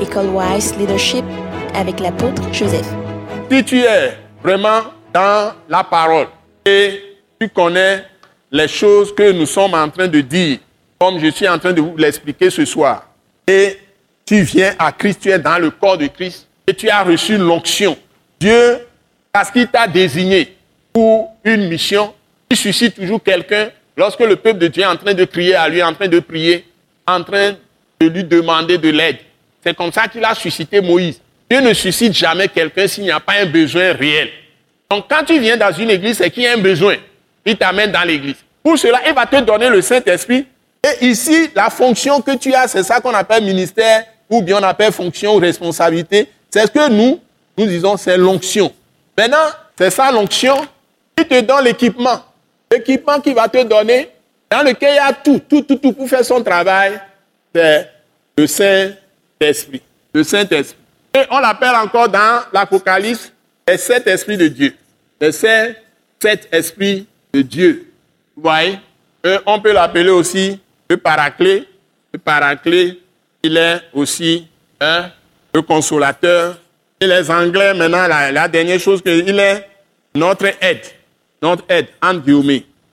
[0.00, 1.24] École Wise Leadership
[1.74, 2.86] avec l'apôtre Joseph.
[3.50, 6.26] Si tu es vraiment dans la parole
[6.64, 7.00] et
[7.40, 8.04] tu connais
[8.50, 10.58] les choses que nous sommes en train de dire,
[10.98, 13.06] comme je suis en train de vous l'expliquer ce soir,
[13.46, 13.78] et
[14.24, 17.38] tu viens à Christ, tu es dans le corps de Christ, et tu as reçu
[17.38, 17.96] l'onction.
[18.38, 18.80] Dieu,
[19.32, 20.56] parce qu'il t'a désigné
[20.92, 22.12] pour une mission,
[22.50, 25.68] il suscite toujours quelqu'un lorsque le peuple de Dieu est en train de crier à
[25.68, 26.66] lui, en train de prier,
[27.06, 27.52] en train
[28.00, 29.18] de lui demander de l'aide.
[29.66, 31.20] C'est comme ça qu'il a suscité Moïse.
[31.50, 34.28] Dieu ne suscite jamais quelqu'un s'il n'y a pas un besoin réel.
[34.88, 36.94] Donc quand tu viens dans une église, c'est qu'il y a un besoin.
[37.44, 38.36] Il t'amène dans l'église.
[38.62, 40.46] Pour cela, il va te donner le Saint-Esprit.
[40.84, 44.62] Et ici, la fonction que tu as, c'est ça qu'on appelle ministère, ou bien on
[44.62, 46.28] appelle fonction ou responsabilité.
[46.48, 47.18] C'est ce que nous,
[47.58, 48.72] nous disons, c'est l'onction.
[49.18, 50.64] Maintenant, c'est ça l'onction.
[51.18, 52.22] Il te donne l'équipement.
[52.70, 54.10] L'équipement qu'il va te donner,
[54.48, 57.00] dans lequel il y a tout, tout, tout, tout pour faire son travail,
[57.52, 57.90] c'est
[58.38, 59.02] le Saint-Esprit.
[59.40, 60.78] Le Saint-Esprit.
[61.14, 63.32] Et on l'appelle encore dans l'Apocalypse
[63.68, 64.74] le Saint-Esprit de Dieu.
[65.20, 67.92] Le Saint-Esprit de Dieu.
[68.36, 68.78] Vous voyez?
[69.44, 71.64] On peut l'appeler aussi le Paraclet.
[72.12, 72.98] Le Paraclet,
[73.42, 74.46] il est aussi
[74.80, 75.10] hein,
[75.52, 76.58] le consolateur.
[77.00, 79.68] Et les Anglais, maintenant, la, dernière chose, il est
[80.14, 80.86] notre aide.
[81.42, 82.14] Notre aide, en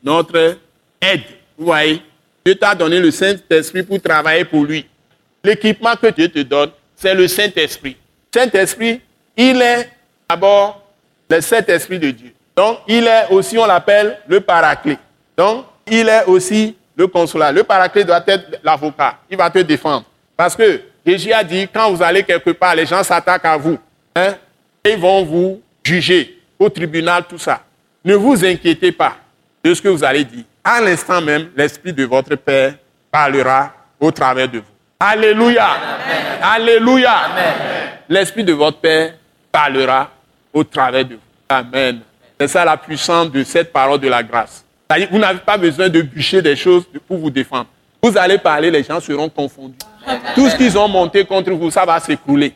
[0.04, 0.58] Notre
[1.02, 1.22] aide.
[1.58, 2.02] Vous voyez?
[2.46, 4.86] Dieu t'a donné le Saint-Esprit pour travailler pour lui.
[5.44, 7.98] L'équipement que Dieu te donne, c'est le Saint-Esprit.
[8.34, 9.02] Saint-Esprit,
[9.36, 9.90] il est
[10.30, 10.82] d'abord
[11.30, 12.34] le Saint-Esprit de Dieu.
[12.56, 14.98] Donc, il est aussi, on l'appelle le paraclet.
[15.36, 17.56] Donc, il est aussi le consolateur.
[17.56, 19.18] Le paraclet doit être l'avocat.
[19.30, 20.06] Il va te défendre.
[20.38, 23.78] Parce que Jésus a dit, quand vous allez quelque part, les gens s'attaquent à vous.
[24.16, 24.36] Hein,
[24.86, 27.62] ils vont vous juger au tribunal, tout ça.
[28.06, 29.18] Ne vous inquiétez pas
[29.64, 30.44] de ce que vous allez dire.
[30.64, 32.76] À l'instant même, l'Esprit de votre Père
[33.12, 34.73] parlera au travers de vous.
[35.00, 35.68] Alléluia.
[36.42, 37.16] Alléluia.
[38.08, 39.14] L'Esprit de votre Père
[39.52, 40.10] parlera
[40.54, 41.20] au travers de vous.
[41.50, 42.00] Amen.
[42.40, 44.64] C'est ça la puissance de cette parole de la grâce.
[45.12, 47.68] Vous n'avez pas besoin de bûcher des choses pour vous défendre.
[48.02, 49.78] Vous allez parler, les gens seront confondus.
[50.36, 52.54] Tout ce qu'ils ont monté contre vous, ça va s'écrouler.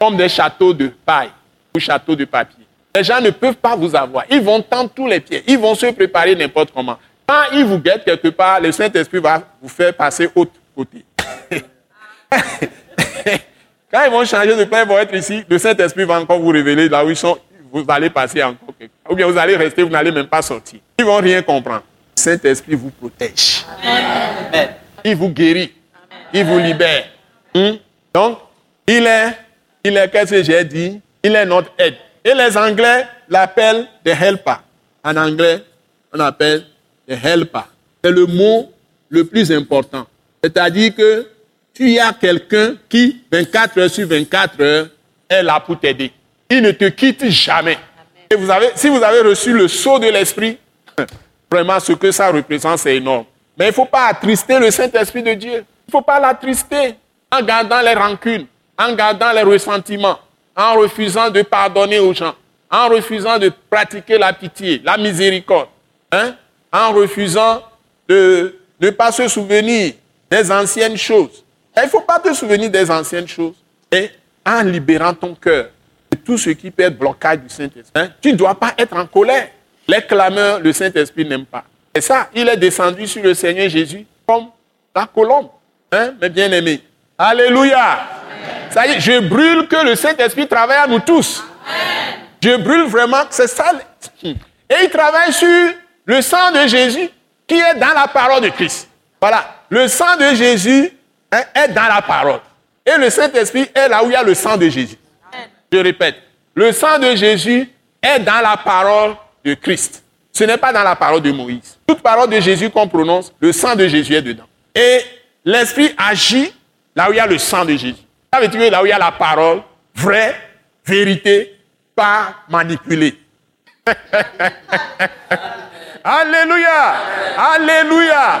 [0.00, 1.30] Comme des châteaux de paille
[1.74, 2.64] ou châteaux de papier.
[2.94, 4.24] Les gens ne peuvent pas vous avoir.
[4.30, 5.42] Ils vont tendre tous les pieds.
[5.46, 6.96] Ils vont se préparer n'importe comment.
[7.26, 11.04] Quand ils vous guettent quelque part, le Saint-Esprit va vous faire passer autre côté.
[13.90, 16.48] Quand ils vont changer de plan, ils vont être ici, le Saint-Esprit va encore vous
[16.48, 17.38] révéler là où ils sont.
[17.72, 18.92] Vous allez passer encore quelque.
[19.08, 20.80] Ou bien vous allez rester, vous n'allez même pas sortir.
[20.98, 21.82] Ils ne vont rien comprendre.
[22.16, 23.64] Le Saint-Esprit vous protège.
[23.82, 24.70] Amen.
[25.04, 25.72] Il vous guérit.
[26.32, 27.04] Il vous libère.
[27.54, 27.74] Hmm?
[28.12, 28.38] Donc,
[28.86, 29.36] il est,
[29.84, 31.00] il est, qu'est-ce que j'ai dit?
[31.22, 31.94] Il est notre aide.
[32.24, 34.56] Et les Anglais l'appellent the helper.
[35.04, 35.62] En anglais,
[36.12, 36.64] on appelle
[37.08, 37.64] the helper.
[38.02, 38.72] C'est le mot
[39.08, 40.06] le plus important.
[40.44, 41.26] C'est-à-dire que
[41.72, 44.88] tu as quelqu'un qui, 24 heures sur 24 heures,
[45.26, 46.12] est là pour t'aider.
[46.50, 47.78] Il ne te quitte jamais.
[48.30, 50.58] Et vous avez, si vous avez reçu le sceau de l'Esprit,
[51.50, 53.24] vraiment ce que ça représente, c'est énorme.
[53.58, 55.52] Mais il ne faut pas attrister le Saint-Esprit de Dieu.
[55.52, 56.94] Il ne faut pas l'attrister
[57.32, 58.46] en gardant les rancunes,
[58.78, 60.18] en gardant les ressentiments,
[60.54, 62.34] en refusant de pardonner aux gens,
[62.70, 65.68] en refusant de pratiquer la pitié, la miséricorde,
[66.12, 66.34] hein?
[66.70, 67.62] en refusant
[68.06, 69.94] de ne pas se souvenir
[70.34, 71.44] des anciennes choses.
[71.76, 73.54] Il ne faut pas te souvenir des anciennes choses.
[73.90, 74.10] Et
[74.44, 75.68] en libérant ton cœur
[76.10, 78.96] de tout ce qui peut être blocage du Saint-Esprit, hein, tu ne dois pas être
[78.96, 79.48] en colère.
[79.86, 81.64] Les clameurs, le Saint-Esprit n'aime pas.
[81.94, 84.46] Et ça, il est descendu sur le Seigneur Jésus comme
[84.94, 85.50] la colombe,
[85.92, 86.82] hein, mes bien-aimés.
[87.16, 87.98] Alléluia.
[88.70, 91.44] Ça y est, je brûle que le Saint-Esprit travaille à nous tous.
[92.42, 93.72] Je brûle vraiment, c'est ça.
[94.22, 94.34] Et
[94.82, 95.74] il travaille sur
[96.04, 97.08] le sang de Jésus
[97.46, 98.88] qui est dans la parole de Christ.
[99.20, 99.53] Voilà.
[99.70, 100.90] Le sang de Jésus
[101.32, 102.40] hein, est dans la parole.
[102.86, 104.96] Et le Saint-Esprit est là où il y a le sang de Jésus.
[105.72, 106.16] Je répète,
[106.54, 107.68] le sang de Jésus
[108.02, 110.02] est dans la parole de Christ.
[110.32, 111.78] Ce n'est pas dans la parole de Moïse.
[111.86, 114.46] Toute parole de Jésus qu'on prononce, le sang de Jésus est dedans.
[114.74, 115.00] Et
[115.44, 116.52] l'Esprit agit
[116.94, 118.02] là où il y a le sang de Jésus.
[118.32, 119.62] Ça veut dire là où il y a la parole,
[119.94, 120.34] vraie,
[120.84, 121.58] vérité,
[121.94, 123.18] pas manipulée.
[126.04, 126.94] Alléluia!
[127.36, 128.40] Alléluia!